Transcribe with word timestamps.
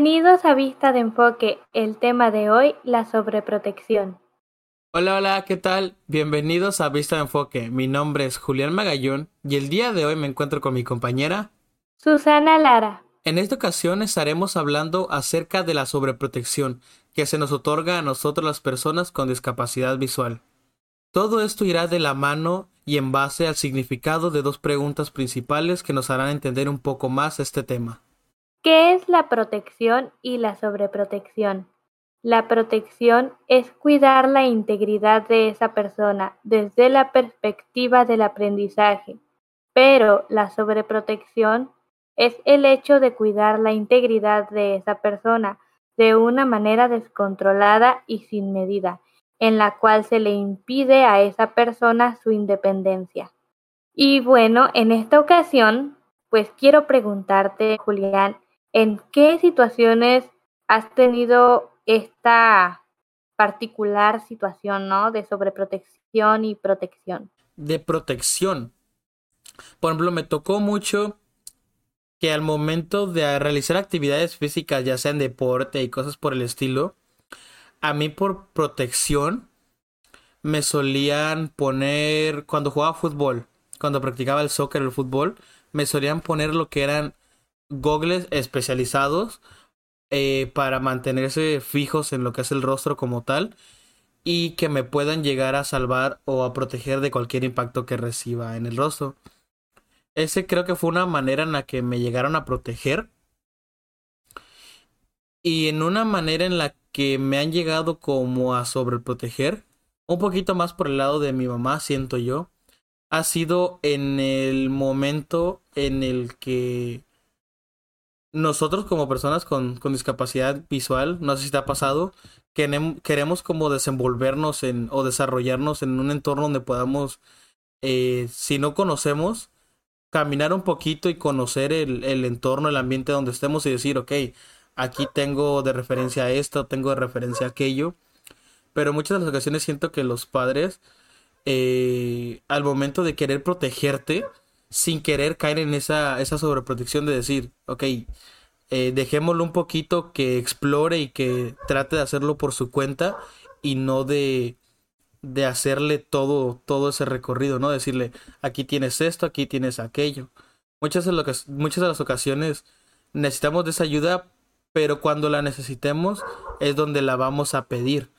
Bienvenidos 0.00 0.44
a 0.44 0.54
Vista 0.54 0.92
de 0.92 1.00
Enfoque, 1.00 1.58
el 1.72 1.96
tema 1.96 2.30
de 2.30 2.50
hoy, 2.50 2.76
la 2.84 3.04
sobreprotección. 3.04 4.20
Hola, 4.92 5.16
hola, 5.16 5.44
¿qué 5.44 5.56
tal? 5.56 5.96
Bienvenidos 6.06 6.80
a 6.80 6.88
Vista 6.88 7.16
de 7.16 7.22
Enfoque. 7.22 7.68
Mi 7.68 7.88
nombre 7.88 8.24
es 8.24 8.38
Julián 8.38 8.72
Magallón 8.72 9.28
y 9.42 9.56
el 9.56 9.68
día 9.68 9.92
de 9.92 10.06
hoy 10.06 10.14
me 10.14 10.28
encuentro 10.28 10.60
con 10.60 10.74
mi 10.74 10.84
compañera 10.84 11.50
Susana 11.96 12.60
Lara. 12.60 13.02
En 13.24 13.38
esta 13.38 13.56
ocasión 13.56 14.02
estaremos 14.02 14.56
hablando 14.56 15.10
acerca 15.10 15.64
de 15.64 15.74
la 15.74 15.84
sobreprotección 15.84 16.80
que 17.12 17.26
se 17.26 17.36
nos 17.36 17.50
otorga 17.50 17.98
a 17.98 18.02
nosotros 18.02 18.46
las 18.46 18.60
personas 18.60 19.10
con 19.10 19.26
discapacidad 19.26 19.98
visual. 19.98 20.42
Todo 21.10 21.40
esto 21.40 21.64
irá 21.64 21.88
de 21.88 21.98
la 21.98 22.14
mano 22.14 22.68
y 22.84 22.98
en 22.98 23.10
base 23.10 23.48
al 23.48 23.56
significado 23.56 24.30
de 24.30 24.42
dos 24.42 24.58
preguntas 24.58 25.10
principales 25.10 25.82
que 25.82 25.92
nos 25.92 26.08
harán 26.08 26.28
entender 26.28 26.68
un 26.68 26.78
poco 26.78 27.08
más 27.08 27.40
este 27.40 27.64
tema. 27.64 28.00
¿Qué 28.62 28.94
es 28.94 29.08
la 29.08 29.28
protección 29.28 30.12
y 30.20 30.38
la 30.38 30.56
sobreprotección? 30.56 31.68
La 32.22 32.48
protección 32.48 33.32
es 33.46 33.70
cuidar 33.70 34.28
la 34.28 34.44
integridad 34.44 35.28
de 35.28 35.48
esa 35.48 35.74
persona 35.74 36.36
desde 36.42 36.88
la 36.88 37.12
perspectiva 37.12 38.04
del 38.04 38.22
aprendizaje, 38.22 39.18
pero 39.72 40.26
la 40.28 40.50
sobreprotección 40.50 41.70
es 42.16 42.36
el 42.44 42.64
hecho 42.64 42.98
de 42.98 43.14
cuidar 43.14 43.60
la 43.60 43.70
integridad 43.70 44.50
de 44.50 44.74
esa 44.74 44.96
persona 44.96 45.60
de 45.96 46.16
una 46.16 46.44
manera 46.44 46.88
descontrolada 46.88 48.02
y 48.08 48.24
sin 48.24 48.52
medida, 48.52 49.00
en 49.38 49.56
la 49.56 49.78
cual 49.78 50.02
se 50.02 50.18
le 50.18 50.30
impide 50.30 51.04
a 51.04 51.20
esa 51.20 51.54
persona 51.54 52.16
su 52.16 52.32
independencia. 52.32 53.32
Y 53.94 54.18
bueno, 54.18 54.68
en 54.74 54.90
esta 54.90 55.20
ocasión, 55.20 55.96
pues 56.28 56.50
quiero 56.50 56.88
preguntarte, 56.88 57.78
Julián, 57.78 58.36
¿en 58.78 59.00
qué 59.10 59.40
situaciones 59.40 60.24
has 60.68 60.94
tenido 60.94 61.72
esta 61.84 62.84
particular 63.34 64.24
situación, 64.24 64.88
¿no? 64.88 65.10
De 65.10 65.24
sobreprotección 65.24 66.44
y 66.44 66.54
protección. 66.54 67.32
De 67.56 67.80
protección. 67.80 68.72
Por 69.80 69.90
ejemplo, 69.90 70.12
me 70.12 70.22
tocó 70.22 70.60
mucho 70.60 71.18
que 72.20 72.32
al 72.32 72.40
momento 72.40 73.08
de 73.08 73.40
realizar 73.40 73.76
actividades 73.76 74.36
físicas, 74.36 74.84
ya 74.84 74.96
sean 74.96 75.18
deporte 75.18 75.82
y 75.82 75.88
cosas 75.88 76.16
por 76.16 76.32
el 76.32 76.42
estilo, 76.42 76.94
a 77.80 77.94
mí 77.94 78.08
por 78.08 78.46
protección 78.52 79.48
me 80.42 80.62
solían 80.62 81.48
poner, 81.48 82.46
cuando 82.46 82.70
jugaba 82.70 82.94
fútbol, 82.94 83.48
cuando 83.80 84.00
practicaba 84.00 84.40
el 84.42 84.50
soccer, 84.50 84.82
el 84.82 84.92
fútbol, 84.92 85.34
me 85.72 85.84
solían 85.84 86.20
poner 86.20 86.54
lo 86.54 86.68
que 86.68 86.82
eran 86.82 87.14
gogles 87.70 88.28
especializados 88.30 89.40
eh, 90.10 90.50
para 90.54 90.80
mantenerse 90.80 91.60
fijos 91.60 92.12
en 92.12 92.24
lo 92.24 92.32
que 92.32 92.42
es 92.42 92.52
el 92.52 92.62
rostro 92.62 92.96
como 92.96 93.22
tal 93.22 93.56
y 94.24 94.52
que 94.52 94.68
me 94.68 94.84
puedan 94.84 95.24
llegar 95.24 95.54
a 95.54 95.64
salvar 95.64 96.20
o 96.24 96.44
a 96.44 96.52
proteger 96.52 97.00
de 97.00 97.10
cualquier 97.10 97.44
impacto 97.44 97.86
que 97.86 97.96
reciba 97.96 98.56
en 98.56 98.66
el 98.66 98.76
rostro. 98.76 99.16
Ese 100.14 100.46
creo 100.46 100.64
que 100.64 100.74
fue 100.76 100.90
una 100.90 101.06
manera 101.06 101.42
en 101.44 101.52
la 101.52 101.64
que 101.64 101.82
me 101.82 102.00
llegaron 102.00 102.36
a 102.36 102.44
proteger. 102.44 103.08
Y 105.42 105.68
en 105.68 105.82
una 105.82 106.04
manera 106.04 106.44
en 106.44 106.58
la 106.58 106.74
que 106.92 107.18
me 107.18 107.38
han 107.38 107.52
llegado 107.52 108.00
como 108.00 108.54
a 108.54 108.64
sobreproteger. 108.64 109.64
Un 110.06 110.18
poquito 110.18 110.54
más 110.54 110.72
por 110.74 110.88
el 110.88 110.98
lado 110.98 111.20
de 111.20 111.32
mi 111.32 111.46
mamá, 111.46 111.80
siento 111.80 112.18
yo. 112.18 112.50
Ha 113.10 113.24
sido 113.24 113.78
en 113.82 114.20
el 114.20 114.70
momento 114.70 115.62
en 115.74 116.02
el 116.02 116.36
que 116.36 117.04
nosotros 118.32 118.84
como 118.86 119.08
personas 119.08 119.44
con, 119.44 119.76
con, 119.76 119.92
discapacidad 119.92 120.62
visual, 120.70 121.18
no 121.20 121.36
sé 121.36 121.44
si 121.44 121.50
te 121.50 121.56
ha 121.58 121.64
pasado, 121.66 122.12
queremos 122.54 123.42
como 123.42 123.70
desenvolvernos 123.70 124.62
en, 124.64 124.88
o 124.90 125.04
desarrollarnos 125.04 125.82
en 125.82 126.00
un 126.00 126.10
entorno 126.10 126.42
donde 126.44 126.60
podamos, 126.60 127.20
eh, 127.82 128.28
si 128.32 128.58
no 128.58 128.74
conocemos, 128.74 129.50
caminar 130.10 130.52
un 130.52 130.62
poquito 130.62 131.08
y 131.08 131.16
conocer 131.16 131.72
el, 131.72 132.04
el, 132.04 132.24
entorno, 132.24 132.68
el 132.68 132.76
ambiente 132.76 133.12
donde 133.12 133.30
estemos 133.32 133.66
y 133.66 133.70
decir, 133.70 133.98
ok, 133.98 134.12
aquí 134.76 135.06
tengo 135.14 135.62
de 135.62 135.72
referencia 135.72 136.30
esto, 136.30 136.66
tengo 136.66 136.90
de 136.90 136.96
referencia 136.96 137.46
aquello. 137.48 137.94
Pero 138.72 138.92
muchas 138.92 139.16
de 139.18 139.20
las 139.20 139.30
ocasiones 139.30 139.62
siento 139.64 139.92
que 139.92 140.04
los 140.04 140.26
padres, 140.26 140.80
eh, 141.44 142.42
al 142.48 142.64
momento 142.64 143.04
de 143.04 143.16
querer 143.16 143.42
protegerte, 143.42 144.24
sin 144.70 145.02
querer 145.02 145.36
caer 145.36 145.58
en 145.58 145.74
esa, 145.74 146.20
esa 146.20 146.38
sobreprotección 146.38 147.06
de 147.06 147.14
decir, 147.14 147.52
ok, 147.66 147.84
eh, 148.70 148.92
dejémoslo 148.94 149.44
un 149.44 149.52
poquito 149.52 150.12
que 150.12 150.38
explore 150.38 150.98
y 150.98 151.08
que 151.10 151.54
trate 151.66 151.96
de 151.96 152.02
hacerlo 152.02 152.36
por 152.36 152.52
su 152.52 152.70
cuenta 152.70 153.16
y 153.62 153.76
no 153.76 154.04
de, 154.04 154.56
de 155.22 155.46
hacerle 155.46 155.98
todo, 155.98 156.62
todo 156.66 156.90
ese 156.90 157.04
recorrido, 157.04 157.58
¿no? 157.58 157.70
Decirle, 157.70 158.12
aquí 158.42 158.64
tienes 158.64 159.00
esto, 159.00 159.26
aquí 159.26 159.46
tienes 159.46 159.78
aquello. 159.78 160.30
Muchas 160.80 161.04
de, 161.04 161.12
muchas 161.48 161.82
de 161.82 161.88
las 161.88 162.00
ocasiones 162.00 162.64
necesitamos 163.12 163.64
de 163.64 163.70
esa 163.70 163.84
ayuda, 163.84 164.30
pero 164.72 165.00
cuando 165.00 165.28
la 165.30 165.42
necesitemos 165.42 166.22
es 166.60 166.76
donde 166.76 167.02
la 167.02 167.16
vamos 167.16 167.54
a 167.54 167.68
pedir. 167.68 168.10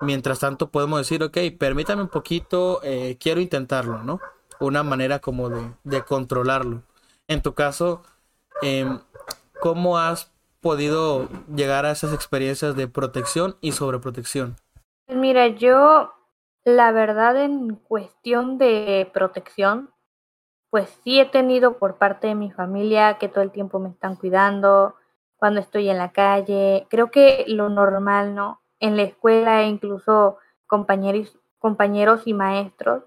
Mientras 0.00 0.40
tanto 0.40 0.70
podemos 0.70 1.00
decir, 1.00 1.22
ok, 1.22 1.38
permítame 1.58 2.02
un 2.02 2.08
poquito, 2.08 2.80
eh, 2.84 3.18
quiero 3.20 3.40
intentarlo, 3.40 4.02
¿no? 4.02 4.20
Una 4.66 4.82
manera 4.82 5.18
como 5.18 5.48
de, 5.48 5.72
de 5.84 6.02
controlarlo. 6.02 6.82
En 7.28 7.42
tu 7.42 7.54
caso, 7.54 8.02
eh, 8.62 8.86
¿cómo 9.60 9.98
has 9.98 10.32
podido 10.60 11.28
llegar 11.54 11.84
a 11.84 11.90
esas 11.90 12.12
experiencias 12.14 12.76
de 12.76 12.88
protección 12.88 13.56
y 13.60 13.72
sobreprotección? 13.72 14.56
Mira, 15.08 15.48
yo 15.48 16.12
la 16.64 16.92
verdad 16.92 17.36
en 17.36 17.74
cuestión 17.74 18.58
de 18.58 19.10
protección, 19.12 19.90
pues 20.70 20.88
sí 21.02 21.20
he 21.20 21.26
tenido 21.26 21.78
por 21.78 21.96
parte 21.96 22.28
de 22.28 22.34
mi 22.34 22.50
familia 22.50 23.18
que 23.18 23.28
todo 23.28 23.42
el 23.42 23.50
tiempo 23.50 23.78
me 23.78 23.90
están 23.90 24.16
cuidando, 24.16 24.94
cuando 25.36 25.60
estoy 25.60 25.88
en 25.88 25.98
la 25.98 26.12
calle, 26.12 26.86
creo 26.88 27.10
que 27.10 27.44
lo 27.48 27.68
normal, 27.68 28.34
¿no? 28.34 28.62
En 28.78 28.96
la 28.96 29.02
escuela 29.02 29.64
incluso 29.64 30.38
compañeros, 30.66 31.36
compañeros 31.58 32.22
y 32.26 32.32
maestros 32.32 33.02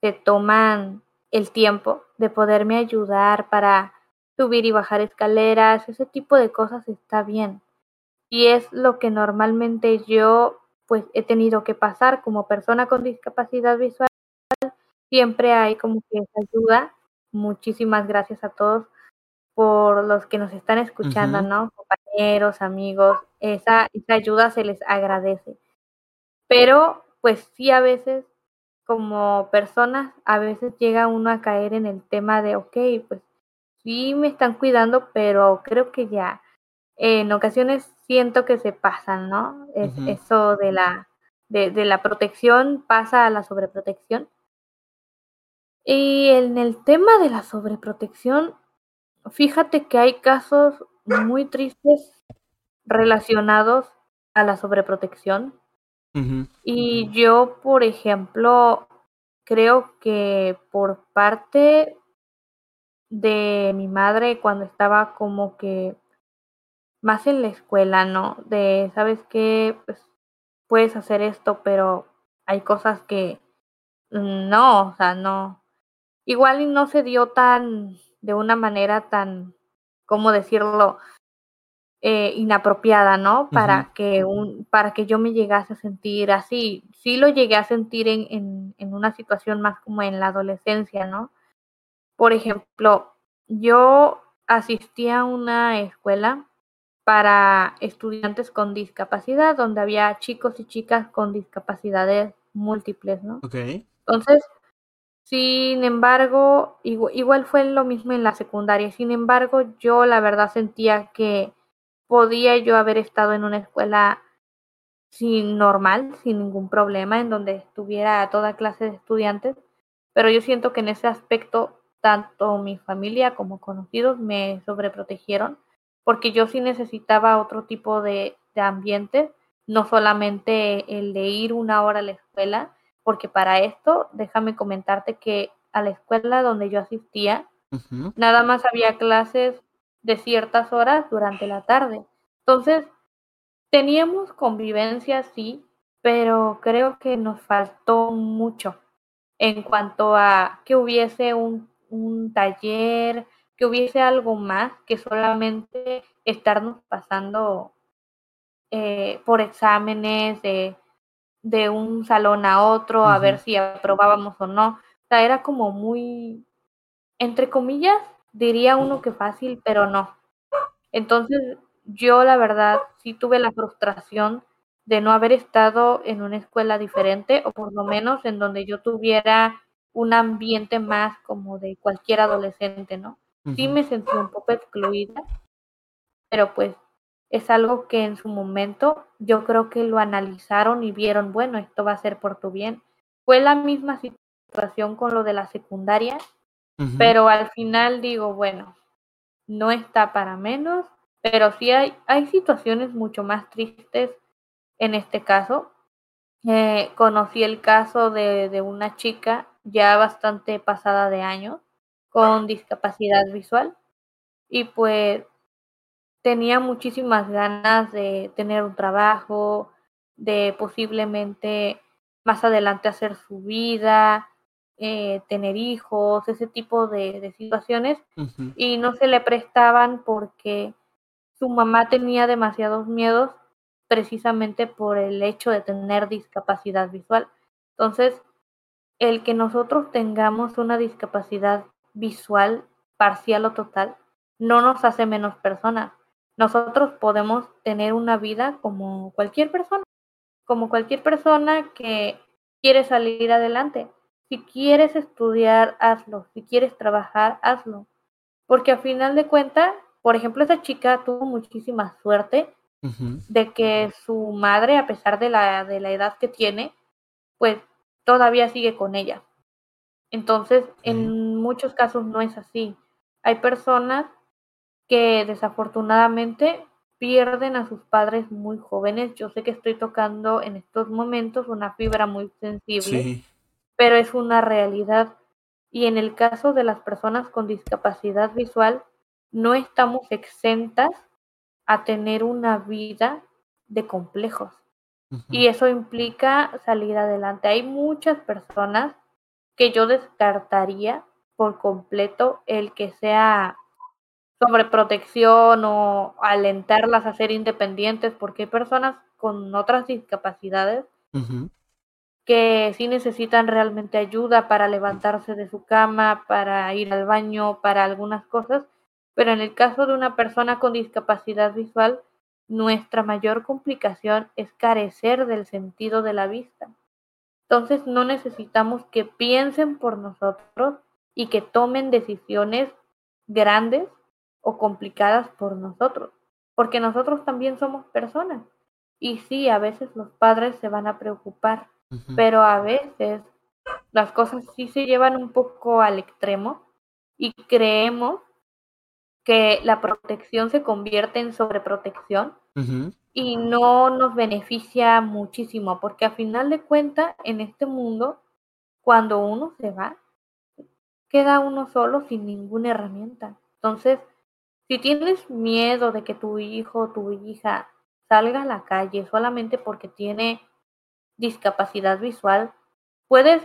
se 0.00 0.12
toman 0.12 1.02
el 1.30 1.50
tiempo 1.50 2.04
de 2.18 2.30
poderme 2.30 2.78
ayudar 2.78 3.48
para 3.48 3.94
subir 4.36 4.64
y 4.64 4.72
bajar 4.72 5.00
escaleras, 5.00 5.88
ese 5.88 6.06
tipo 6.06 6.36
de 6.36 6.50
cosas 6.50 6.88
está 6.88 7.22
bien. 7.22 7.60
Y 8.30 8.46
es 8.46 8.72
lo 8.72 8.98
que 8.98 9.10
normalmente 9.10 10.02
yo 10.06 10.60
pues 10.86 11.04
he 11.12 11.22
tenido 11.22 11.62
que 11.62 11.74
pasar 11.74 12.22
como 12.22 12.48
persona 12.48 12.86
con 12.86 13.04
discapacidad 13.04 13.78
visual. 13.78 14.08
Siempre 15.08 15.52
hay 15.52 15.76
como 15.76 16.00
que 16.10 16.18
esa 16.18 16.40
ayuda. 16.40 16.94
Muchísimas 17.32 18.08
gracias 18.08 18.42
a 18.42 18.48
todos 18.48 18.86
por 19.54 20.04
los 20.04 20.26
que 20.26 20.38
nos 20.38 20.52
están 20.52 20.78
escuchando, 20.78 21.42
¿no? 21.42 21.70
Compañeros, 21.74 22.62
amigos, 22.62 23.18
esa, 23.40 23.88
esa 23.92 24.14
ayuda 24.14 24.50
se 24.50 24.64
les 24.64 24.80
agradece. 24.86 25.58
Pero 26.48 27.04
pues 27.20 27.50
sí 27.54 27.70
a 27.70 27.80
veces 27.80 28.24
como 28.90 29.50
personas 29.52 30.12
a 30.24 30.40
veces 30.40 30.74
llega 30.80 31.06
uno 31.06 31.30
a 31.30 31.40
caer 31.40 31.74
en 31.74 31.86
el 31.86 32.02
tema 32.02 32.42
de, 32.42 32.56
ok, 32.56 32.76
pues 33.06 33.20
sí 33.84 34.16
me 34.16 34.26
están 34.26 34.54
cuidando, 34.54 35.10
pero 35.12 35.62
creo 35.62 35.92
que 35.92 36.08
ya 36.08 36.42
en 36.96 37.30
ocasiones 37.30 37.84
siento 38.08 38.44
que 38.44 38.58
se 38.58 38.72
pasan, 38.72 39.30
¿no? 39.30 39.68
Es, 39.76 39.92
Eso 40.08 40.56
de 40.56 40.72
la, 40.72 41.06
de, 41.48 41.70
de 41.70 41.84
la 41.84 42.02
protección 42.02 42.84
pasa 42.84 43.26
a 43.26 43.30
la 43.30 43.44
sobreprotección. 43.44 44.28
Y 45.84 46.30
en 46.30 46.58
el 46.58 46.82
tema 46.82 47.18
de 47.22 47.30
la 47.30 47.44
sobreprotección, 47.44 48.56
fíjate 49.30 49.86
que 49.86 49.98
hay 49.98 50.14
casos 50.14 50.84
muy 51.04 51.44
tristes 51.44 52.24
relacionados 52.84 53.86
a 54.34 54.42
la 54.42 54.56
sobreprotección. 54.56 55.59
Y 56.64 57.08
yo, 57.12 57.60
por 57.62 57.84
ejemplo, 57.84 58.88
creo 59.44 59.98
que 60.00 60.58
por 60.70 61.04
parte 61.12 61.96
de 63.10 63.72
mi 63.74 63.88
madre 63.88 64.40
cuando 64.40 64.64
estaba 64.64 65.14
como 65.14 65.56
que 65.56 65.96
más 67.02 67.26
en 67.26 67.42
la 67.42 67.48
escuela, 67.48 68.04
¿no? 68.04 68.36
De, 68.46 68.90
¿sabes 68.94 69.22
qué? 69.28 69.76
Pues 69.86 70.06
puedes 70.68 70.96
hacer 70.96 71.22
esto, 71.22 71.62
pero 71.62 72.06
hay 72.46 72.60
cosas 72.60 73.00
que 73.02 73.40
no, 74.10 74.88
o 74.88 74.94
sea, 74.96 75.14
no. 75.14 75.64
Igual 76.24 76.60
y 76.60 76.66
no 76.66 76.86
se 76.86 77.02
dio 77.02 77.28
tan, 77.28 77.96
de 78.20 78.34
una 78.34 78.54
manera 78.56 79.08
tan, 79.08 79.54
¿cómo 80.06 80.32
decirlo? 80.32 80.98
Eh, 82.02 82.32
inapropiada, 82.36 83.16
¿no? 83.16 83.48
Para 83.50 83.92
que 83.94 84.24
un, 84.24 84.64
para 84.70 84.92
que 84.92 85.06
yo 85.06 85.18
me 85.18 85.32
llegase 85.32 85.74
a 85.74 85.76
sentir 85.76 86.32
así. 86.32 86.84
Sí 86.92 87.16
lo 87.16 87.28
llegué 87.28 87.56
a 87.56 87.64
sentir 87.64 88.08
en, 88.08 88.26
en, 88.30 88.74
en 88.78 88.94
una 88.94 89.14
situación 89.14 89.60
más 89.60 89.80
como 89.80 90.02
en 90.02 90.18
la 90.18 90.28
adolescencia, 90.28 91.06
¿no? 91.06 91.30
Por 92.16 92.32
ejemplo, 92.32 93.12
yo 93.48 94.22
asistí 94.46 95.08
a 95.08 95.24
una 95.24 95.80
escuela 95.80 96.46
para 97.04 97.74
estudiantes 97.80 98.50
con 98.50 98.74
discapacidad, 98.74 99.56
donde 99.56 99.80
había 99.80 100.18
chicos 100.18 100.58
y 100.60 100.64
chicas 100.64 101.08
con 101.08 101.32
discapacidades 101.32 102.34
múltiples, 102.52 103.22
¿no? 103.22 103.40
Ok. 103.42 103.54
Entonces, 104.06 104.44
sin 105.24 105.84
embargo, 105.84 106.78
igual, 106.82 107.44
fue 107.44 107.64
lo 107.64 107.84
mismo 107.84 108.12
en 108.12 108.24
la 108.24 108.34
secundaria. 108.34 108.90
Sin 108.90 109.10
embargo, 109.12 109.62
yo 109.78 110.04
la 110.06 110.20
verdad 110.20 110.52
sentía 110.52 111.10
que 111.14 111.52
podía 112.10 112.56
yo 112.56 112.76
haber 112.76 112.98
estado 112.98 113.34
en 113.34 113.44
una 113.44 113.58
escuela 113.58 114.20
sin 115.10 115.58
normal, 115.58 116.12
sin 116.24 116.40
ningún 116.40 116.68
problema, 116.68 117.20
en 117.20 117.30
donde 117.30 117.54
estuviera 117.54 118.28
toda 118.30 118.56
clase 118.56 118.86
de 118.86 118.96
estudiantes, 118.96 119.56
pero 120.12 120.28
yo 120.28 120.40
siento 120.40 120.72
que 120.72 120.80
en 120.80 120.88
ese 120.88 121.06
aspecto 121.06 121.78
tanto 122.00 122.58
mi 122.58 122.78
familia 122.78 123.36
como 123.36 123.60
conocidos 123.60 124.18
me 124.18 124.60
sobreprotegieron 124.66 125.56
porque 126.02 126.32
yo 126.32 126.48
sí 126.48 126.60
necesitaba 126.60 127.40
otro 127.40 127.66
tipo 127.66 128.02
de, 128.02 128.36
de 128.56 128.60
ambiente, 128.60 129.32
no 129.68 129.86
solamente 129.86 130.98
el 130.98 131.12
de 131.12 131.28
ir 131.28 131.52
una 131.52 131.84
hora 131.84 132.00
a 132.00 132.02
la 132.02 132.12
escuela, 132.12 132.74
porque 133.04 133.28
para 133.28 133.60
esto, 133.60 134.08
déjame 134.14 134.56
comentarte 134.56 135.14
que 135.14 135.52
a 135.70 135.80
la 135.80 135.90
escuela 135.90 136.42
donde 136.42 136.70
yo 136.70 136.80
asistía, 136.80 137.46
nada 138.16 138.42
más 138.42 138.64
había 138.66 138.98
clases 138.98 139.62
de 140.02 140.16
ciertas 140.16 140.72
horas 140.72 141.08
durante 141.10 141.46
la 141.46 141.62
tarde. 141.62 142.04
Entonces, 142.40 142.86
teníamos 143.70 144.32
convivencia, 144.32 145.22
sí, 145.22 145.64
pero 146.02 146.60
creo 146.62 146.98
que 146.98 147.16
nos 147.16 147.40
faltó 147.42 148.10
mucho 148.10 148.80
en 149.38 149.62
cuanto 149.62 150.16
a 150.16 150.60
que 150.64 150.76
hubiese 150.76 151.34
un, 151.34 151.70
un 151.88 152.32
taller, 152.32 153.26
que 153.56 153.66
hubiese 153.66 154.00
algo 154.00 154.36
más 154.36 154.72
que 154.86 154.96
solamente 154.96 156.02
estarnos 156.24 156.78
pasando 156.88 157.74
eh, 158.70 159.20
por 159.26 159.40
exámenes 159.40 160.40
de, 160.42 160.76
de, 161.42 161.68
un 161.68 162.04
salón 162.04 162.46
a 162.46 162.64
otro, 162.64 163.04
a 163.04 163.18
ver 163.18 163.38
si 163.38 163.56
aprobábamos 163.56 164.34
o 164.40 164.46
no. 164.46 164.68
O 164.68 165.06
sea, 165.08 165.22
era 165.22 165.42
como 165.42 165.72
muy, 165.72 166.46
entre 167.18 167.50
comillas, 167.50 168.00
diría 168.32 168.76
uno 168.76 169.02
que 169.02 169.12
fácil, 169.12 169.60
pero 169.64 169.86
no. 169.86 170.16
Entonces, 170.92 171.58
yo 171.84 172.24
la 172.24 172.36
verdad 172.36 172.80
sí 173.02 173.14
tuve 173.14 173.38
la 173.38 173.52
frustración 173.52 174.44
de 174.84 175.00
no 175.00 175.12
haber 175.12 175.32
estado 175.32 176.02
en 176.04 176.22
una 176.22 176.36
escuela 176.36 176.78
diferente 176.78 177.42
o 177.44 177.52
por 177.52 177.72
lo 177.72 177.84
menos 177.84 178.24
en 178.24 178.38
donde 178.38 178.64
yo 178.64 178.80
tuviera 178.80 179.60
un 179.92 180.12
ambiente 180.12 180.78
más 180.78 181.18
como 181.20 181.58
de 181.58 181.76
cualquier 181.80 182.20
adolescente, 182.20 182.96
¿no? 182.96 183.18
Sí 183.56 183.68
me 183.68 183.84
sentí 183.84 184.14
un 184.16 184.30
poco 184.30 184.52
excluida, 184.52 185.22
pero 186.28 186.54
pues 186.54 186.74
es 187.30 187.48
algo 187.50 187.88
que 187.88 188.04
en 188.04 188.16
su 188.16 188.28
momento 188.28 189.06
yo 189.18 189.44
creo 189.44 189.70
que 189.70 189.84
lo 189.84 189.98
analizaron 189.98 190.82
y 190.82 190.92
vieron, 190.92 191.32
bueno, 191.32 191.58
esto 191.58 191.84
va 191.84 191.92
a 191.92 191.98
ser 191.98 192.18
por 192.18 192.38
tu 192.38 192.50
bien. 192.50 192.82
Fue 193.24 193.40
la 193.40 193.54
misma 193.54 194.00
situación 194.00 194.96
con 194.96 195.14
lo 195.14 195.22
de 195.22 195.32
la 195.32 195.46
secundaria, 195.46 196.18
pero 196.98 197.28
al 197.28 197.50
final 197.50 198.00
digo, 198.00 198.34
bueno, 198.34 198.76
no 199.46 199.70
está 199.70 200.12
para 200.12 200.36
menos, 200.36 200.86
pero 201.22 201.52
sí 201.52 201.70
hay, 201.72 201.94
hay 202.06 202.26
situaciones 202.28 202.92
mucho 202.94 203.24
más 203.24 203.50
tristes 203.50 204.10
en 204.78 204.94
este 204.94 205.22
caso. 205.24 205.72
Eh, 206.48 206.90
conocí 206.96 207.44
el 207.44 207.60
caso 207.60 208.10
de, 208.10 208.48
de 208.50 208.62
una 208.62 208.96
chica 208.96 209.48
ya 209.64 209.96
bastante 209.98 210.60
pasada 210.60 211.10
de 211.10 211.22
años 211.22 211.60
con 212.10 212.46
discapacidad 212.46 213.24
visual 213.32 213.76
y 214.48 214.64
pues 214.64 215.24
tenía 216.22 216.60
muchísimas 216.60 217.30
ganas 217.30 217.92
de 217.92 218.32
tener 218.36 218.62
un 218.64 218.74
trabajo, 218.74 219.72
de 220.16 220.54
posiblemente 220.58 221.80
más 222.24 222.44
adelante 222.44 222.88
hacer 222.88 223.16
su 223.16 223.40
vida, 223.40 224.28
eh, 224.82 225.20
tener 225.28 225.58
hijos, 225.58 226.26
ese 226.26 226.46
tipo 226.46 226.86
de, 226.86 227.34
situaciones, 227.36 227.98
y 228.56 228.78
no 228.78 228.94
se 228.94 229.08
le 229.08 229.20
prestaban 229.20 230.02
porque 230.04 230.72
su 231.38 231.50
mamá 231.50 231.90
tenía 231.90 232.26
demasiados 232.26 232.86
miedos 232.86 233.30
precisamente 233.88 234.66
por 234.66 234.96
el 234.96 235.22
hecho 235.22 235.50
de 235.50 235.60
tener 235.60 236.08
discapacidad 236.08 236.90
visual. 236.90 237.28
Entonces, 237.72 238.22
el 238.98 239.22
que 239.22 239.34
nosotros 239.34 239.90
tengamos 239.92 240.56
una 240.56 240.78
discapacidad 240.78 241.66
visual 241.92 242.64
parcial 242.96 243.44
o 243.44 243.52
total 243.52 243.96
no 244.38 244.62
nos 244.62 244.82
hace 244.84 245.04
menos 245.04 245.36
personas. 245.36 245.92
Nosotros 246.38 246.92
podemos 247.00 247.50
tener 247.64 247.92
una 247.92 248.16
vida 248.16 248.56
como 248.62 249.12
cualquier 249.12 249.50
persona, 249.50 249.84
como 250.46 250.70
cualquier 250.70 251.02
persona 251.02 251.70
que 251.74 252.18
quiere 252.62 252.84
salir 252.84 253.30
adelante. 253.30 253.90
Si 254.30 254.38
quieres 254.38 254.96
estudiar, 254.96 255.76
hazlo. 255.80 256.26
Si 256.32 256.42
quieres 256.42 256.78
trabajar, 256.78 257.40
hazlo. 257.42 257.86
Porque 258.46 258.70
a 258.70 258.78
final 258.78 259.16
de 259.16 259.26
cuentas, 259.26 259.74
por 260.00 260.16
ejemplo, 260.16 260.44
esa 260.44 260.62
chica 260.62 261.02
tuvo 261.04 261.26
muchísima 261.26 261.98
suerte 262.02 262.48
de 263.28 263.52
que 263.52 263.92
su 264.06 264.32
madre, 264.32 264.78
a 264.78 264.86
pesar 264.86 265.18
de 265.18 265.28
la, 265.28 265.64
de 265.66 265.80
la 265.80 265.90
edad 265.90 266.16
que 266.18 266.28
tiene, 266.28 266.72
pues 267.36 267.58
todavía 268.04 268.48
sigue 268.48 268.76
con 268.76 268.94
ella. 268.94 269.22
Entonces, 270.10 270.64
en 270.82 271.36
muchos 271.36 271.74
casos 271.74 272.06
no 272.06 272.22
es 272.22 272.38
así. 272.38 272.74
Hay 273.22 273.36
personas 273.36 274.06
que 274.88 275.24
desafortunadamente 275.26 276.64
pierden 276.98 277.56
a 277.56 277.66
sus 277.68 277.80
padres 277.80 278.30
muy 278.30 278.58
jóvenes. 278.58 279.14
Yo 279.14 279.30
sé 279.30 279.42
que 279.42 279.50
estoy 279.50 279.74
tocando 279.74 280.42
en 280.42 280.56
estos 280.56 280.88
momentos 280.88 281.48
una 281.48 281.74
fibra 281.74 282.06
muy 282.06 282.30
sensible, 282.40 283.24
pero 283.80 283.96
es 283.96 284.12
una 284.12 284.42
realidad. 284.42 285.16
Y 285.70 285.86
en 285.86 285.96
el 285.96 286.14
caso 286.14 286.52
de 286.52 286.64
las 286.64 286.80
personas 286.80 287.30
con 287.30 287.46
discapacidad 287.46 288.30
visual, 288.34 288.82
no 289.32 289.54
estamos 289.54 290.02
exentas 290.10 290.90
a 291.64 291.84
tener 291.84 292.22
una 292.22 292.58
vida 292.58 293.22
de 293.68 293.86
complejos. 293.86 294.52
Y 295.30 295.46
eso 295.46 295.66
implica 295.66 296.60
salir 296.66 296.98
adelante. 296.98 297.48
Hay 297.48 297.62
muchas 297.62 298.18
personas 298.20 298.94
que 299.56 299.72
yo 299.72 299.86
descartaría 299.86 301.02
por 301.36 301.58
completo 301.58 302.42
el 302.44 302.74
que 302.74 302.90
sea 303.00 303.56
sobreprotección 304.38 305.64
o 305.64 306.16
alentarlas 306.20 307.06
a 307.06 307.14
ser 307.14 307.30
independientes, 307.30 308.12
porque 308.12 308.42
hay 308.42 308.48
personas 308.50 308.96
con 309.16 309.54
otras 309.54 309.86
discapacidades 309.86 310.84
que 312.30 312.72
sí 312.76 312.86
necesitan 312.86 313.48
realmente 313.48 313.98
ayuda 313.98 314.46
para 314.46 314.68
levantarse 314.68 315.34
de 315.34 315.48
su 315.48 315.64
cama, 315.64 316.26
para 316.28 316.72
ir 316.76 316.92
al 316.92 317.04
baño, 317.04 317.60
para 317.60 317.82
algunas 317.82 318.24
cosas, 318.24 318.62
pero 319.14 319.32
en 319.32 319.40
el 319.40 319.52
caso 319.52 319.84
de 319.84 319.94
una 319.94 320.14
persona 320.14 320.60
con 320.60 320.72
discapacidad 320.72 321.52
visual, 321.54 321.98
nuestra 322.46 323.02
mayor 323.02 323.42
complicación 323.42 324.28
es 324.36 324.52
carecer 324.52 325.26
del 325.26 325.44
sentido 325.44 326.02
de 326.02 326.12
la 326.12 326.28
vista. 326.28 326.68
Entonces 327.48 327.84
no 327.88 328.04
necesitamos 328.04 328.86
que 328.92 329.04
piensen 329.04 329.76
por 329.76 329.98
nosotros 329.98 330.76
y 331.16 331.30
que 331.30 331.42
tomen 331.42 331.90
decisiones 331.90 332.70
grandes 333.26 333.88
o 334.40 334.56
complicadas 334.56 335.26
por 335.30 335.56
nosotros, 335.56 336.12
porque 336.54 336.78
nosotros 336.78 337.24
también 337.24 337.58
somos 337.58 337.86
personas. 337.86 338.42
Y 339.00 339.18
sí, 339.18 339.48
a 339.48 339.58
veces 339.58 339.90
los 339.96 340.10
padres 340.10 340.54
se 340.60 340.68
van 340.68 340.86
a 340.86 341.00
preocupar, 341.00 341.66
pero 342.14 342.42
a 342.42 342.60
veces 342.60 343.22
las 343.92 344.12
cosas 344.12 344.44
sí 344.54 344.68
se 344.68 344.86
llevan 344.86 345.16
un 345.16 345.32
poco 345.32 345.80
al 345.80 345.98
extremo 345.98 346.62
y 347.16 347.32
creemos 347.32 348.20
que 349.24 349.60
la 349.64 349.80
protección 349.80 350.50
se 350.50 350.62
convierte 350.62 351.20
en 351.20 351.32
sobreprotección 351.32 352.34
y 353.12 353.36
no 353.36 353.90
nos 353.90 354.14
beneficia 354.14 355.00
muchísimo, 355.00 355.80
porque 355.80 356.04
a 356.04 356.10
final 356.10 356.50
de 356.50 356.60
cuentas, 356.60 357.14
en 357.24 357.40
este 357.40 357.66
mundo, 357.66 358.20
cuando 358.80 359.18
uno 359.18 359.54
se 359.60 359.70
va, 359.70 359.96
queda 361.08 361.40
uno 361.40 361.68
solo 361.68 362.02
sin 362.08 362.26
ninguna 362.26 362.70
herramienta. 362.70 363.36
Entonces, 363.56 363.98
si 364.68 364.78
tienes 364.78 365.28
miedo 365.28 365.92
de 365.92 366.04
que 366.04 366.14
tu 366.14 366.38
hijo 366.38 366.78
o 366.80 366.92
tu 366.92 367.10
hija 367.12 367.68
salga 368.08 368.42
a 368.42 368.46
la 368.46 368.64
calle 368.64 369.06
solamente 369.10 369.58
porque 369.58 369.88
tiene 369.88 370.40
discapacidad 371.20 371.98
visual, 371.98 372.52
puedes 373.08 373.42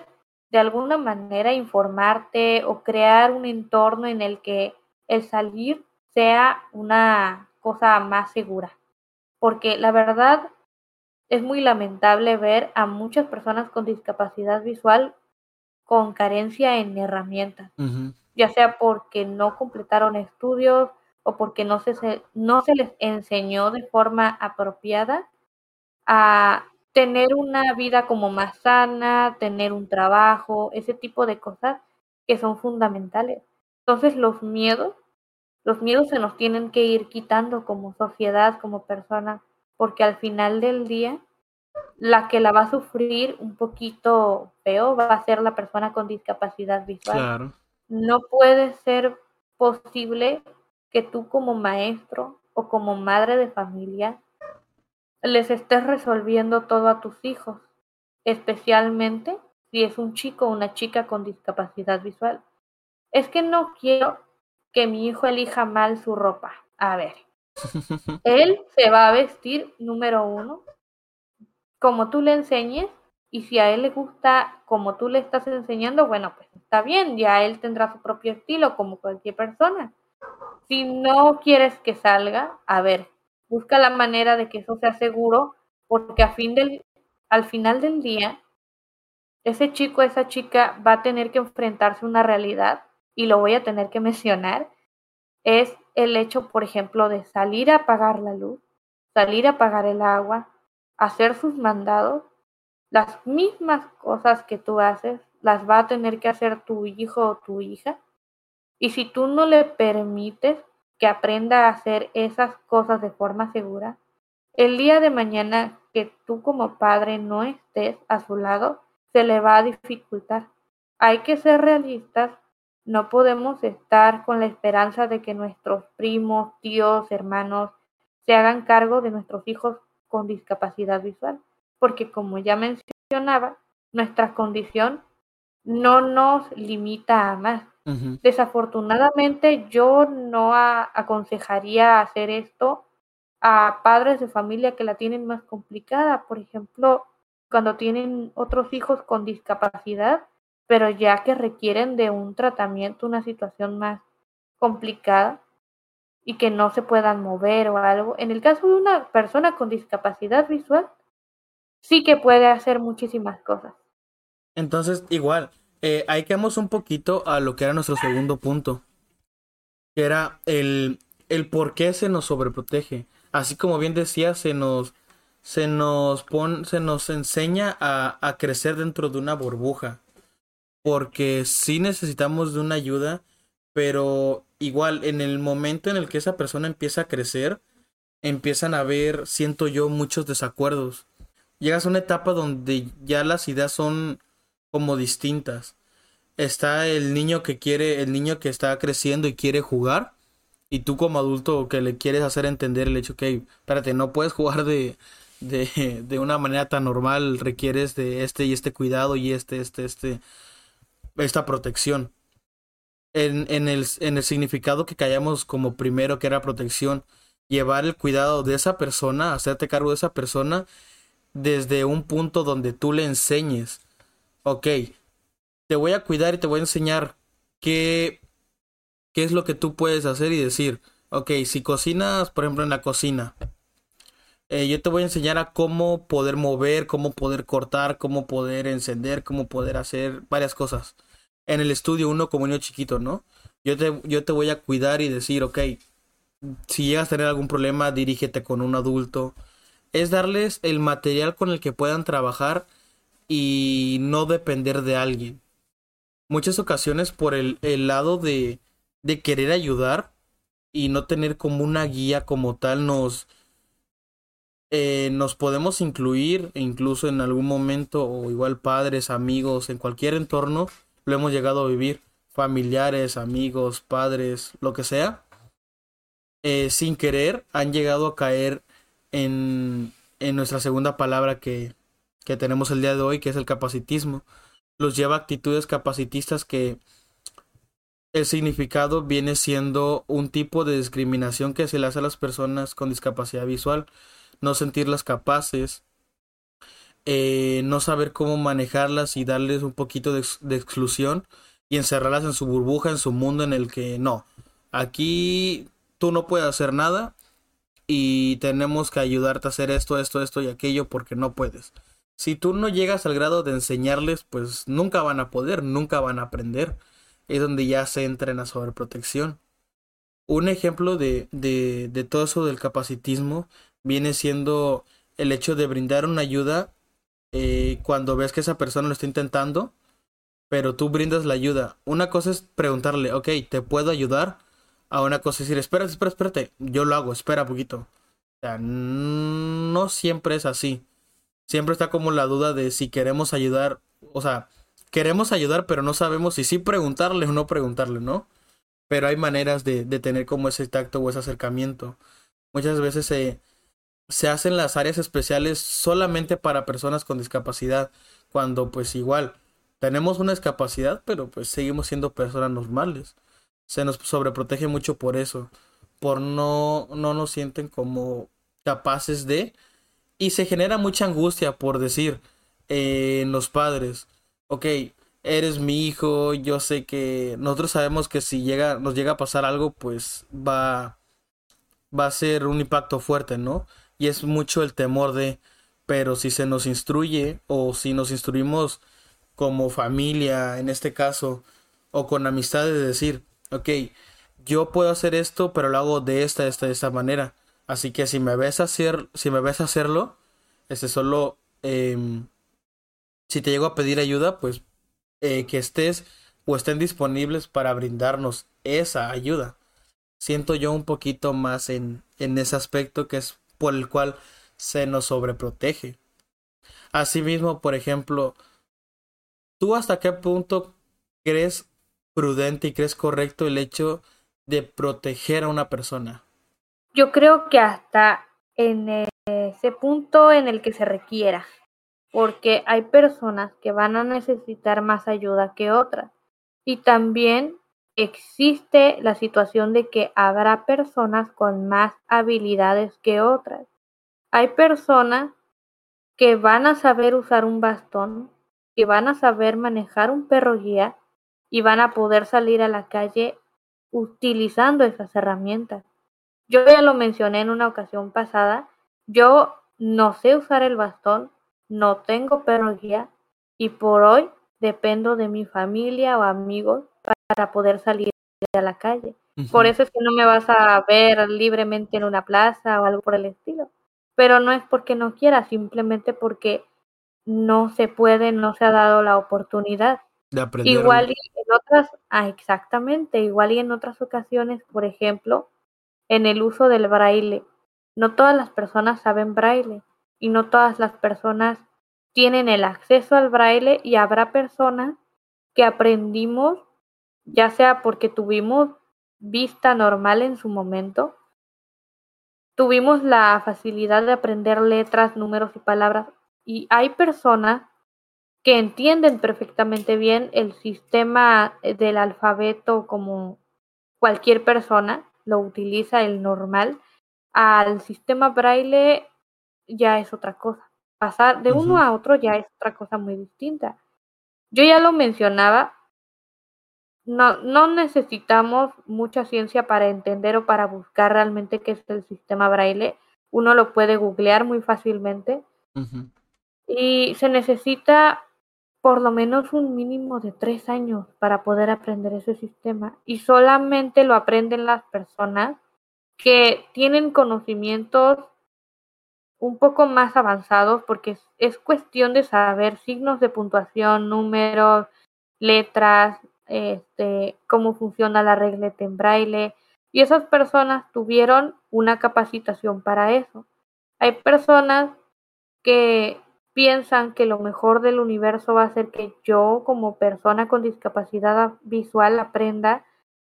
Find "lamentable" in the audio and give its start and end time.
11.62-12.38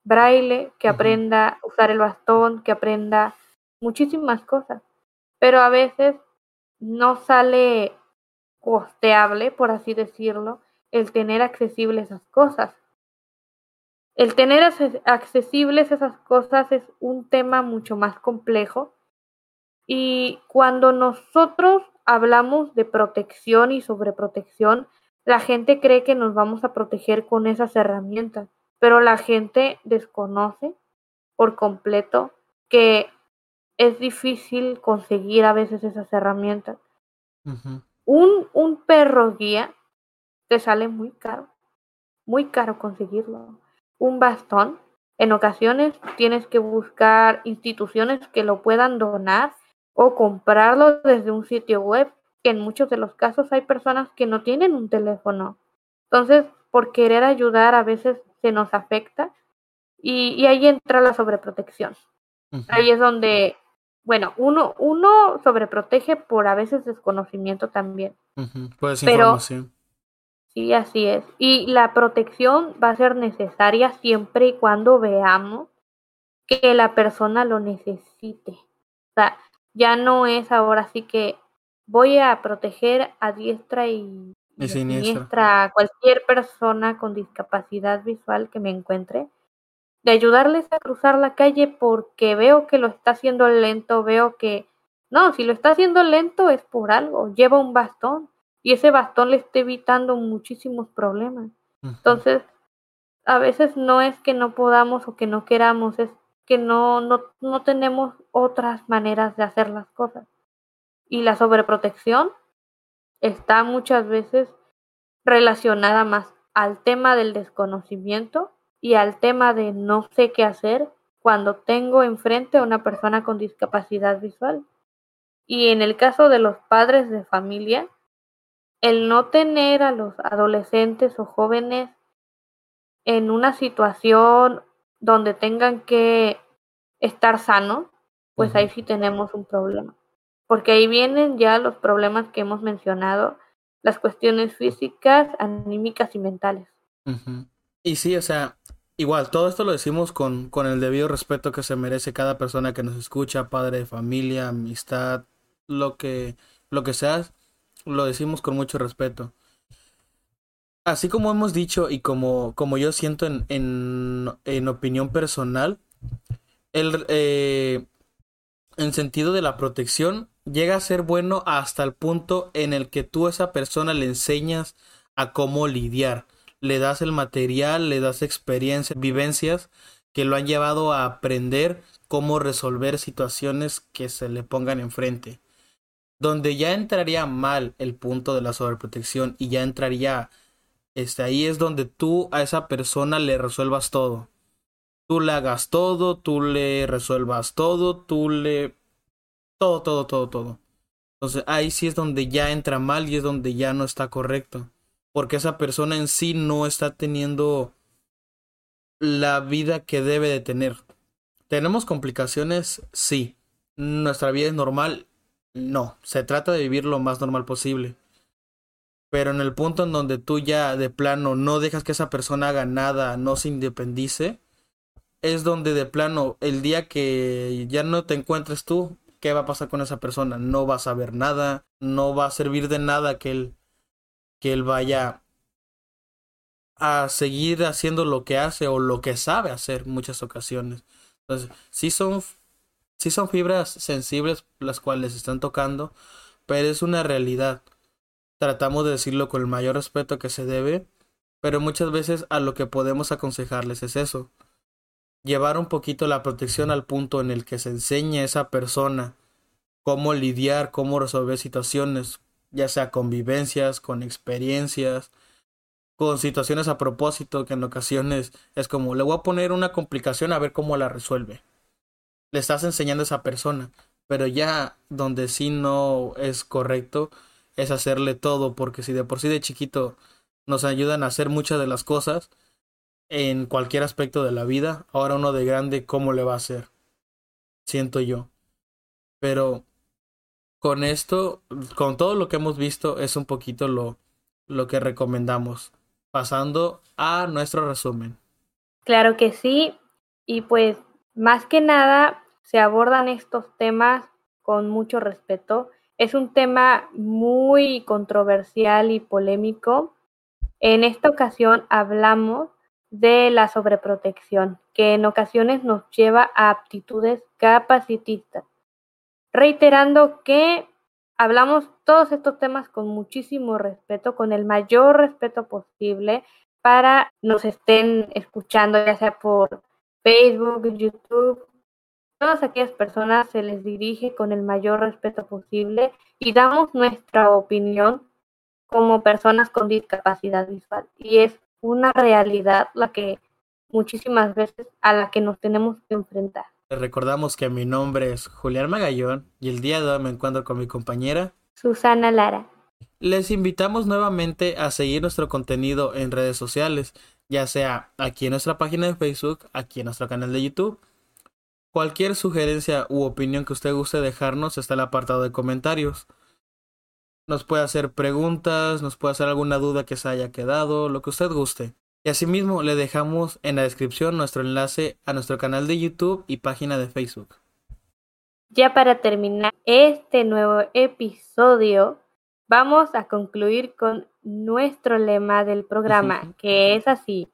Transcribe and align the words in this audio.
braille, 0.04 0.72
que 0.78 0.87
aprenda 0.87 1.48
a 1.48 1.59
usar 1.66 1.90
el 1.90 1.98
bastón, 1.98 2.62
que 2.62 2.70
aprenda 2.70 3.35
muchísimas 3.81 4.42
cosas. 4.44 4.83
Pero 5.40 5.59
a 5.59 5.68
veces 5.68 6.14
no 6.78 7.16
sale 7.16 7.92
costeable, 8.61 9.50
por 9.50 9.72
así 9.72 9.94
decirlo, 9.94 10.61
el 10.92 11.11
tener 11.11 11.42
accesible 11.42 12.02
esas 12.02 12.22
cosas. 12.31 12.72
El 14.14 14.37
tener 14.37 14.62
accesibles 15.04 15.90
esas 15.90 16.16
cosas 16.18 16.70
es 16.70 16.85
un 17.00 17.28
tema 17.28 17.62
mucho 17.62 17.96
más 17.96 18.20
complejo 18.20 18.94
y 19.88 20.40
cuando 20.46 20.92
nosotros 20.92 21.83
hablamos 22.09 22.75
de 22.75 22.87
protección 22.87 23.71
y 23.71 23.83
sobreprotección, 23.83 24.88
la 25.25 25.40
gente 25.40 25.79
cree 25.79 26.05
que 26.05 26.14
nos 26.14 26.33
vamos 26.33 26.64
a 26.64 26.73
proteger 26.73 27.27
con 27.27 27.47
esas 27.47 27.77
herramientas, 27.77 28.49
pero 28.79 29.01
la 29.01 29.18
gente 29.18 29.79
desconoce 29.85 30.75
por 31.37 31.55
completo 31.55 32.33
que 32.68 33.11
es 33.77 33.99
difícil 33.99 34.81
conseguir 34.81 35.44
a 35.44 35.53
veces 35.53 35.85
esas 35.85 36.11
herramientas. 36.12 36.79
un, 38.05 38.49
un 38.53 38.85
perro 38.85 39.37
guía 39.37 39.75
te 40.49 40.59
sale 40.59 40.88
muy 40.88 41.11
caro, 41.11 41.49
muy 42.25 42.47
caro 42.47 42.79
conseguirlo 42.79 43.61
un 43.99 44.18
bastón 44.18 44.79
En 45.21 45.33
ocasiones 45.33 46.01
tienes 46.16 46.47
que 46.47 46.61
buscar 46.61 47.40
instituciones 47.44 48.27
que 48.29 48.44
lo 48.44 48.62
puedan 48.62 48.99
donar 48.99 49.53
o 50.01 50.15
comprarlo 50.15 51.01
desde 51.01 51.33
un 51.33 51.45
sitio 51.45 51.81
web, 51.81 52.09
que 52.45 52.51
en 52.51 52.61
muchos 52.61 52.89
de 52.89 52.97
los 52.97 53.17
casos 53.17 53.51
hay 53.51 53.63
personas 53.63 54.09
que 54.11 54.27
no 54.27 54.45
tienen 54.45 54.73
un 54.73 54.89
teléfono. 54.89 55.59
Entonces, 56.05 56.47
por 56.71 56.93
querer 56.93 57.25
ayudar 57.25 57.75
a 57.75 57.83
veces 57.83 58.17
se 58.41 58.53
nos 58.53 58.73
afecta 58.75 59.35
y, 60.01 60.47
ahí 60.47 60.69
entra 60.69 61.01
la 61.01 61.15
sobreprotección. 61.15 61.97
Ahí 62.69 62.93
es 62.93 63.01
donde, 63.01 63.57
bueno, 64.05 64.35
uno, 64.37 64.77
uno 64.79 65.41
sobreprotege 65.43 66.15
por 66.15 66.47
a 66.47 66.55
veces 66.55 66.85
desconocimiento 66.85 67.71
también. 67.71 68.15
Pues 68.79 69.05
Pero, 69.05 69.37
Sí, 69.41 70.73
así 70.75 71.07
es. 71.07 71.25
Y 71.39 71.67
la 71.67 71.93
protección 71.93 72.77
va 72.81 72.91
a 72.91 72.97
ser 72.97 73.17
necesaria 73.17 73.91
siempre 73.95 74.47
y 74.47 74.53
cuando 74.53 75.01
veamos 75.01 75.67
que 76.47 76.73
la 76.75 76.95
persona 76.95 77.45
lo 77.45 77.59
necesite. 77.59 78.53
O 78.53 79.15
sea, 79.17 79.37
ya 79.79 79.97
no 79.97 80.27
es 80.27 80.51
ahora 80.51 80.88
sí 80.88 81.03
que 81.03 81.38
voy 81.87 82.19
a 82.19 82.43
proteger 82.43 83.11
a 83.21 83.33
diestra 83.33 83.87
y, 83.87 84.35
siniestra 84.67 85.62
a 85.62 85.73
cualquier 85.73 86.25
persona 86.27 86.99
con 86.99 87.14
discapacidad 87.14 88.03
visual 88.03 88.51
que 88.51 88.59
me 88.59 88.71
encuentre, 88.71 89.29
de 90.03 90.11
ayudarles 90.11 90.67
a 90.73 90.81
cruzar 90.81 91.17
la 91.17 91.37
calle 91.37 91.69
porque 91.69 92.35
veo 92.35 92.67
que 92.67 92.79
lo 92.79 92.88
está 92.88 93.12
haciendo 93.12 93.49
lento, 93.49 94.03
veo 94.03 94.37
que 94.37 94.67
no, 95.11 95.33
si 95.33 95.45
lo 95.45 95.53
está 95.53 95.71
haciendo 95.71 96.03
lento 96.03 96.51
es 96.51 96.62
por 96.62 96.91
algo, 96.91 97.33
lleva 97.35 97.59
un 97.59 97.73
bastón 97.73 98.29
y 98.62 98.73
ese 98.73 98.91
bastón 98.91 99.31
le 99.31 99.37
está 99.37 99.61
evitando 99.61 100.17
muchísimos 100.17 100.88
problemas. 100.88 101.51
Entonces, 101.83 102.43
a 103.25 103.38
veces 103.38 103.77
no 103.77 104.01
es 104.01 104.21
que 104.23 104.35
no 104.35 104.57
podamos 104.57 105.07
o 105.07 105.14
que 105.14 105.29
no 105.29 105.45
queramos, 105.45 105.99
es 106.01 106.11
que 106.49 106.57
no, 106.57 107.03
no, 107.03 107.25
no 107.43 107.63
tenemos 107.63 108.15
otras 108.31 108.89
maneras 108.89 109.37
de 109.37 109.45
hacer 109.45 109.69
las 109.69 109.87
cosas. 109.89 110.27
Y 111.07 111.21
la 111.21 111.37
sobreprotección 111.37 112.33
está 113.21 113.65
muchas 113.65 114.09
veces 114.09 114.49
relacionada 115.27 116.05
más 116.05 116.33
al 116.55 116.83
tema 116.83 117.17
del 117.17 117.35
desconocimiento 117.35 118.51
y 118.81 118.95
al 118.95 119.21
tema 119.21 119.53
de 119.53 119.73
no 119.73 120.09
sé 120.13 120.33
qué 120.33 120.43
hacer 120.43 120.89
cuando 121.19 121.57
tengo 121.57 122.03
enfrente 122.03 122.57
a 122.57 122.63
una 122.63 122.83
persona 122.83 123.25
con 123.25 123.37
discapacidad 123.37 124.19
visual. 124.19 124.65
Y 125.47 125.69
en 125.69 125.83
el 125.83 125.99
caso 125.99 126.31
de 126.31 126.39
los 126.39 126.57
padres 126.71 127.11
de 127.11 127.27
familia, 127.27 127.91
el 128.81 129.11
no 129.11 129.27
tener 129.27 129.83
a 129.83 129.93
los 129.93 130.15
adolescentes 130.21 131.19
o 131.19 131.27
jóvenes 131.27 131.91
en 133.05 133.31
una 133.31 133.53
situación 133.53 134.63
donde 135.01 135.35
tengan 135.35 135.81
que 135.81 136.39
estar 137.01 137.39
sanos, 137.39 137.87
pues 138.35 138.55
ahí 138.55 138.69
sí 138.69 138.83
tenemos 138.83 139.35
un 139.35 139.45
problema. 139.45 139.97
Porque 140.47 140.73
ahí 140.73 140.87
vienen 140.87 141.39
ya 141.39 141.59
los 141.59 141.77
problemas 141.77 142.29
que 142.29 142.41
hemos 142.41 142.63
mencionado, 142.63 143.39
las 143.83 143.99
cuestiones 143.99 144.55
físicas, 144.55 145.29
anímicas 145.39 146.15
y 146.15 146.19
mentales. 146.19 146.69
Y 147.83 147.97
sí, 147.97 148.17
o 148.17 148.23
sea, 148.23 148.59
igual, 148.97 149.31
todo 149.31 149.49
esto 149.49 149.65
lo 149.65 149.73
decimos 149.73 150.13
con, 150.13 150.51
con 150.51 150.67
el 150.67 150.81
debido 150.81 151.09
respeto 151.09 151.53
que 151.53 151.63
se 151.63 151.77
merece 151.77 152.13
cada 152.13 152.39
persona 152.39 152.73
que 152.73 152.83
nos 152.83 152.97
escucha, 152.97 153.49
padre 153.49 153.79
de 153.79 153.87
familia, 153.87 154.49
amistad, 154.49 155.25
lo 155.67 155.97
que, 155.97 156.37
lo 156.71 156.83
que 156.83 156.95
sea, 156.95 157.25
lo 157.85 158.05
decimos 158.05 158.43
con 158.43 158.57
mucho 158.57 158.79
respeto. 158.79 159.33
Así 160.88 161.09
como 161.09 161.31
hemos 161.31 161.53
dicho 161.53 161.90
y 161.90 162.01
como, 162.01 162.55
como 162.55 162.79
yo 162.79 162.92
siento 162.92 163.27
en, 163.27 163.44
en, 163.48 164.31
en 164.46 164.68
opinión 164.68 165.11
personal, 165.11 165.79
el, 166.72 167.05
eh, 167.09 167.85
en 168.79 168.94
sentido 168.94 169.35
de 169.35 169.42
la 169.42 169.59
protección, 169.59 170.31
llega 170.51 170.77
a 170.77 170.81
ser 170.81 171.03
bueno 171.03 171.42
hasta 171.44 171.83
el 171.83 171.92
punto 171.92 172.51
en 172.55 172.72
el 172.72 172.88
que 172.88 173.05
tú 173.05 173.27
a 173.27 173.31
esa 173.31 173.53
persona 173.53 173.92
le 173.92 174.07
enseñas 174.07 174.77
a 175.14 175.33
cómo 175.35 175.68
lidiar. 175.68 176.27
Le 176.61 176.79
das 176.79 177.03
el 177.03 177.12
material, 177.12 177.90
le 177.90 178.01
das 178.01 178.22
experiencias, 178.22 178.98
vivencias 178.98 179.68
que 180.14 180.24
lo 180.24 180.37
han 180.37 180.46
llevado 180.46 180.94
a 180.94 181.05
aprender 181.05 181.83
cómo 182.09 182.38
resolver 182.38 182.98
situaciones 182.98 183.81
que 183.92 184.09
se 184.09 184.31
le 184.31 184.42
pongan 184.42 184.81
enfrente. 184.81 185.38
Donde 186.18 186.57
ya 186.57 186.72
entraría 186.72 187.27
mal 187.27 187.74
el 187.79 187.94
punto 187.94 188.35
de 188.35 188.40
la 188.40 188.55
sobreprotección 188.55 189.37
y 189.38 189.48
ya 189.48 189.62
entraría, 189.62 190.31
este, 190.99 191.23
ahí 191.23 191.45
es 191.45 191.59
donde 191.59 191.85
tú 191.85 192.29
a 192.33 192.43
esa 192.43 192.67
persona 192.67 193.21
le 193.21 193.39
resuelvas 193.39 193.91
todo. 193.93 194.29
Tú 195.07 195.21
le 195.21 195.31
hagas 195.31 195.71
todo, 195.71 196.19
tú 196.19 196.41
le 196.41 196.89
resuelvas 196.89 197.55
todo, 197.55 197.97
tú 197.99 198.29
le... 198.29 198.75
Todo, 199.59 199.83
todo, 199.83 200.07
todo, 200.07 200.29
todo. 200.29 200.59
Entonces 201.15 201.45
ahí 201.47 201.71
sí 201.71 201.87
es 201.87 201.95
donde 201.95 202.27
ya 202.27 202.51
entra 202.51 202.81
mal 202.81 203.09
y 203.09 203.15
es 203.15 203.23
donde 203.23 203.55
ya 203.55 203.73
no 203.75 203.85
está 203.85 204.09
correcto. 204.09 204.71
Porque 205.13 205.37
esa 205.37 205.57
persona 205.57 205.97
en 205.97 206.09
sí 206.09 206.35
no 206.35 206.67
está 206.67 206.97
teniendo 206.97 207.73
la 208.99 209.39
vida 209.39 209.85
que 209.85 210.03
debe 210.03 210.29
de 210.29 210.41
tener. 210.41 210.79
¿Tenemos 211.47 211.85
complicaciones? 211.85 212.83
Sí. 212.93 213.37
¿Nuestra 213.77 214.33
vida 214.33 214.49
es 214.49 214.55
normal? 214.55 215.07
No, 215.55 215.97
se 216.03 216.25
trata 216.25 216.51
de 216.51 216.59
vivir 216.59 216.85
lo 216.85 216.99
más 216.99 217.21
normal 217.21 217.45
posible. 217.45 217.95
Pero 219.11 219.31
en 219.31 219.40
el 219.40 219.55
punto 219.55 219.85
en 219.85 219.92
donde 219.92 220.18
tú 220.18 220.38
ya 220.38 220.77
de 220.77 220.90
plano 220.90 221.35
no 221.35 221.61
dejas 221.61 221.85
que 221.85 221.92
esa 221.92 222.11
persona 222.11 222.51
haga 222.51 222.66
nada, 222.66 223.16
no 223.16 223.37
se 223.37 223.49
independice, 223.49 224.40
es 225.23 225.44
donde 225.44 225.75
de 225.75 225.87
plano 225.87 226.37
el 226.40 226.62
día 226.62 226.88
que 226.88 227.66
ya 227.68 227.83
no 227.83 228.05
te 228.05 228.14
encuentres 228.14 228.64
tú, 228.64 228.97
¿qué 229.21 229.33
va 229.33 229.40
a 229.40 229.47
pasar 229.47 229.68
con 229.68 229.81
esa 229.81 229.99
persona? 230.01 230.38
No 230.38 230.66
va 230.66 230.77
a 230.77 230.79
saber 230.79 231.12
nada, 231.14 231.66
no 231.81 232.14
va 232.14 232.27
a 232.27 232.31
servir 232.31 232.68
de 232.68 232.79
nada 232.79 233.18
que 233.18 233.31
él 233.31 233.55
que 234.40 234.53
él 234.53 234.62
vaya 234.62 235.23
a 236.77 237.09
seguir 237.09 237.64
haciendo 237.64 238.05
lo 238.05 238.25
que 238.25 238.38
hace 238.38 238.68
o 238.68 238.79
lo 238.79 239.01
que 239.01 239.16
sabe 239.16 239.51
hacer 239.51 239.87
muchas 239.87 240.23
ocasiones. 240.23 240.85
Entonces, 241.23 241.51
sí 241.71 241.90
son 241.90 242.23
sí 242.99 243.11
son 243.11 243.29
fibras 243.29 243.71
sensibles 243.71 244.44
las 244.61 244.81
cuales 244.81 245.14
están 245.14 245.40
tocando, 245.40 245.92
pero 246.47 246.68
es 246.68 246.83
una 246.83 247.03
realidad. 247.03 247.62
Tratamos 248.38 248.85
de 248.85 248.92
decirlo 248.92 249.29
con 249.29 249.40
el 249.40 249.46
mayor 249.46 249.77
respeto 249.77 250.18
que 250.18 250.31
se 250.31 250.46
debe, 250.46 250.87
pero 251.40 251.61
muchas 251.61 251.90
veces 251.90 252.27
a 252.31 252.40
lo 252.40 252.55
que 252.55 252.66
podemos 252.66 253.12
aconsejarles 253.12 253.83
es 253.83 253.96
eso. 253.96 254.31
Llevar 255.24 255.59
un 255.59 255.66
poquito 255.66 256.07
la 256.07 256.22
protección 256.22 256.70
al 256.70 256.85
punto 256.85 257.20
en 257.20 257.31
el 257.31 257.44
que 257.44 257.59
se 257.59 257.70
enseñe 257.70 258.18
a 258.18 258.24
esa 258.24 258.51
persona 258.51 259.14
cómo 259.83 260.14
lidiar, 260.14 260.70
cómo 260.70 261.01
resolver 261.01 261.38
situaciones, 261.38 262.20
ya 262.51 262.68
sea 262.68 262.90
con 262.90 263.11
vivencias, 263.11 263.81
con 263.81 264.03
experiencias, 264.03 265.11
con 265.96 266.18
situaciones 266.18 266.68
a 266.68 266.79
propósito, 266.79 267.44
que 267.44 267.55
en 267.55 267.64
ocasiones 267.64 268.33
es 268.55 268.68
como, 268.68 268.94
le 268.94 269.03
voy 269.03 269.16
a 269.16 269.22
poner 269.22 269.53
una 269.53 269.72
complicación 269.72 270.33
a 270.33 270.38
ver 270.38 270.53
cómo 270.53 270.77
la 270.77 270.88
resuelve 270.88 271.42
le 272.31 272.40
estás 272.40 272.64
enseñando 272.64 273.03
a 273.03 273.05
esa 273.05 273.22
persona. 273.22 273.70
Pero 274.07 274.27
ya 274.27 274.77
donde 274.88 275.29
sí 275.29 275.51
no 275.51 276.14
es 276.16 276.44
correcto 276.44 277.11
es 277.59 277.73
hacerle 277.73 278.14
todo, 278.14 278.55
porque 278.55 278.85
si 278.85 278.92
de 278.92 279.03
por 279.03 279.18
sí 279.18 279.29
de 279.29 279.40
chiquito 279.40 279.97
nos 280.47 280.62
ayudan 280.62 281.03
a 281.03 281.07
hacer 281.07 281.29
muchas 281.29 281.59
de 281.59 281.66
las 281.66 281.83
cosas 281.83 282.31
en 283.09 283.47
cualquier 283.47 283.83
aspecto 283.83 284.23
de 284.23 284.31
la 284.31 284.44
vida, 284.44 284.87
ahora 284.92 285.16
uno 285.16 285.33
de 285.33 285.44
grande, 285.44 285.85
¿cómo 285.85 286.12
le 286.12 286.23
va 286.23 286.35
a 286.35 286.37
hacer? 286.37 286.68
Siento 287.66 287.99
yo. 288.01 288.29
Pero 289.18 289.64
con 290.61 290.85
esto, 290.85 291.42
con 291.75 291.97
todo 291.97 292.14
lo 292.14 292.29
que 292.29 292.37
hemos 292.37 292.57
visto, 292.57 293.01
es 293.01 293.16
un 293.16 293.25
poquito 293.25 293.66
lo, 293.66 293.99
lo 294.47 294.68
que 294.68 294.79
recomendamos. 294.79 295.73
Pasando 296.12 296.81
a 296.97 297.27
nuestro 297.27 297.68
resumen. 297.68 298.16
Claro 298.85 299.16
que 299.16 299.33
sí. 299.33 299.77
Y 300.27 300.42
pues 300.42 300.79
más 301.16 301.44
que 301.44 301.61
nada, 301.61 302.23
se 302.42 302.61
abordan 302.61 303.09
estos 303.09 303.47
temas 303.59 304.05
con 304.42 304.71
mucho 304.71 305.01
respeto. 305.01 305.71
Es 305.99 306.15
un 306.15 306.33
tema 306.33 306.89
muy 306.93 307.83
controversial 307.83 308.93
y 308.93 309.01
polémico. 309.01 309.97
En 310.61 310.85
esta 310.85 311.09
ocasión 311.09 311.67
hablamos 311.69 312.51
de 312.91 313.31
la 313.31 313.49
sobreprotección, 313.49 314.61
que 314.73 314.95
en 314.95 315.05
ocasiones 315.05 315.65
nos 315.65 315.91
lleva 315.91 316.31
a 316.37 316.51
aptitudes 316.51 317.25
capacitistas. 317.37 318.45
Reiterando 319.33 320.23
que 320.23 320.69
hablamos 321.17 321.69
todos 321.83 322.13
estos 322.13 322.39
temas 322.39 322.69
con 322.69 322.87
muchísimo 322.87 323.59
respeto, 323.59 324.15
con 324.15 324.33
el 324.33 324.45
mayor 324.45 324.97
respeto 324.97 325.49
posible 325.49 326.25
para 326.63 327.13
nos 327.23 327.45
estén 327.45 328.09
escuchando, 328.15 328.85
ya 328.85 328.95
sea 328.97 329.19
por 329.19 329.63
Facebook, 330.05 330.77
YouTube, 330.77 331.45
todas 332.18 332.42
aquellas 332.42 332.70
personas 332.70 333.31
se 333.31 333.42
les 333.42 333.64
dirige 333.64 334.14
con 334.14 334.33
el 334.33 334.42
mayor 334.42 334.81
respeto 334.81 335.26
posible 335.26 335.92
y 336.18 336.33
damos 336.33 336.74
nuestra 336.74 337.31
opinión 337.31 338.02
como 338.66 339.02
personas 339.02 339.50
con 339.50 339.68
discapacidad 339.68 340.48
visual. 340.48 340.87
Y 340.98 341.18
es 341.18 341.38
una 341.61 341.92
realidad 341.92 342.68
la 342.74 342.92
que 342.92 343.18
muchísimas 343.70 344.35
veces 344.35 344.66
a 344.81 344.92
la 344.92 345.11
que 345.11 345.20
nos 345.20 345.38
tenemos 345.38 345.78
que 345.88 345.94
enfrentar. 345.94 346.44
Les 346.70 346.81
recordamos 346.81 347.37
que 347.37 347.48
mi 347.48 347.64
nombre 347.64 348.12
es 348.12 348.28
Julián 348.28 348.68
Magallón 348.68 349.26
y 349.40 349.48
el 349.48 349.61
día 349.61 349.81
de 349.81 349.90
hoy 349.90 350.02
me 350.02 350.11
encuentro 350.11 350.44
con 350.44 350.59
mi 350.59 350.66
compañera 350.66 351.33
Susana 351.54 352.11
Lara. 352.11 352.46
Les 353.00 353.31
invitamos 353.31 353.87
nuevamente 353.87 354.57
a 354.59 354.70
seguir 354.70 355.02
nuestro 355.02 355.28
contenido 355.28 355.94
en 355.94 356.11
redes 356.11 356.37
sociales, 356.37 356.92
ya 357.28 357.46
sea 357.46 357.90
aquí 357.96 358.26
en 358.26 358.33
nuestra 358.33 358.59
página 358.59 358.87
de 358.87 358.96
Facebook, 358.96 359.48
aquí 359.52 359.81
en 359.81 359.87
nuestro 359.87 360.09
canal 360.09 360.33
de 360.33 360.42
YouTube. 360.42 360.78
Cualquier 361.70 362.14
sugerencia 362.14 362.87
u 362.88 363.02
opinión 363.02 363.44
que 363.44 363.52
usted 363.52 363.74
guste 363.74 364.00
dejarnos 364.00 364.57
está 364.57 364.74
en 364.74 364.81
el 364.81 364.87
apartado 364.87 365.22
de 365.22 365.33
comentarios. 365.33 366.07
Nos 367.26 367.44
puede 367.44 367.62
hacer 367.62 367.92
preguntas, 367.92 368.81
nos 368.81 368.96
puede 368.96 369.12
hacer 369.12 369.28
alguna 369.28 369.59
duda 369.59 369.85
que 369.85 369.96
se 369.96 370.09
haya 370.09 370.33
quedado, 370.33 370.88
lo 370.88 371.02
que 371.02 371.11
usted 371.11 371.31
guste. 371.31 371.74
Y 372.04 372.11
asimismo 372.11 372.62
le 372.62 372.74
dejamos 372.74 373.38
en 373.42 373.57
la 373.57 373.62
descripción 373.62 374.16
nuestro 374.16 374.40
enlace 374.40 374.98
a 375.04 375.12
nuestro 375.12 375.37
canal 375.37 375.66
de 375.66 375.78
YouTube 375.78 376.24
y 376.26 376.38
página 376.38 376.78
de 376.78 376.88
Facebook. 376.88 377.37
Ya 378.48 378.72
para 378.72 379.02
terminar 379.02 379.54
este 379.66 380.24
nuevo 380.24 380.62
episodio, 380.72 381.98
vamos 382.46 382.94
a 382.94 383.09
concluir 383.09 383.74
con 383.76 384.07
nuestro 384.22 384.96
lema 384.96 385.44
del 385.44 385.66
programa, 385.66 386.33
que 386.38 386.76
es 386.76 386.88
así. 386.88 387.28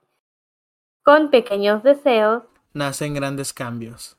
Con 1.05 1.31
pequeños 1.31 1.85
deseos. 1.85 2.43
Nacen 2.73 3.15
grandes 3.15 3.53
cambios. 3.53 4.19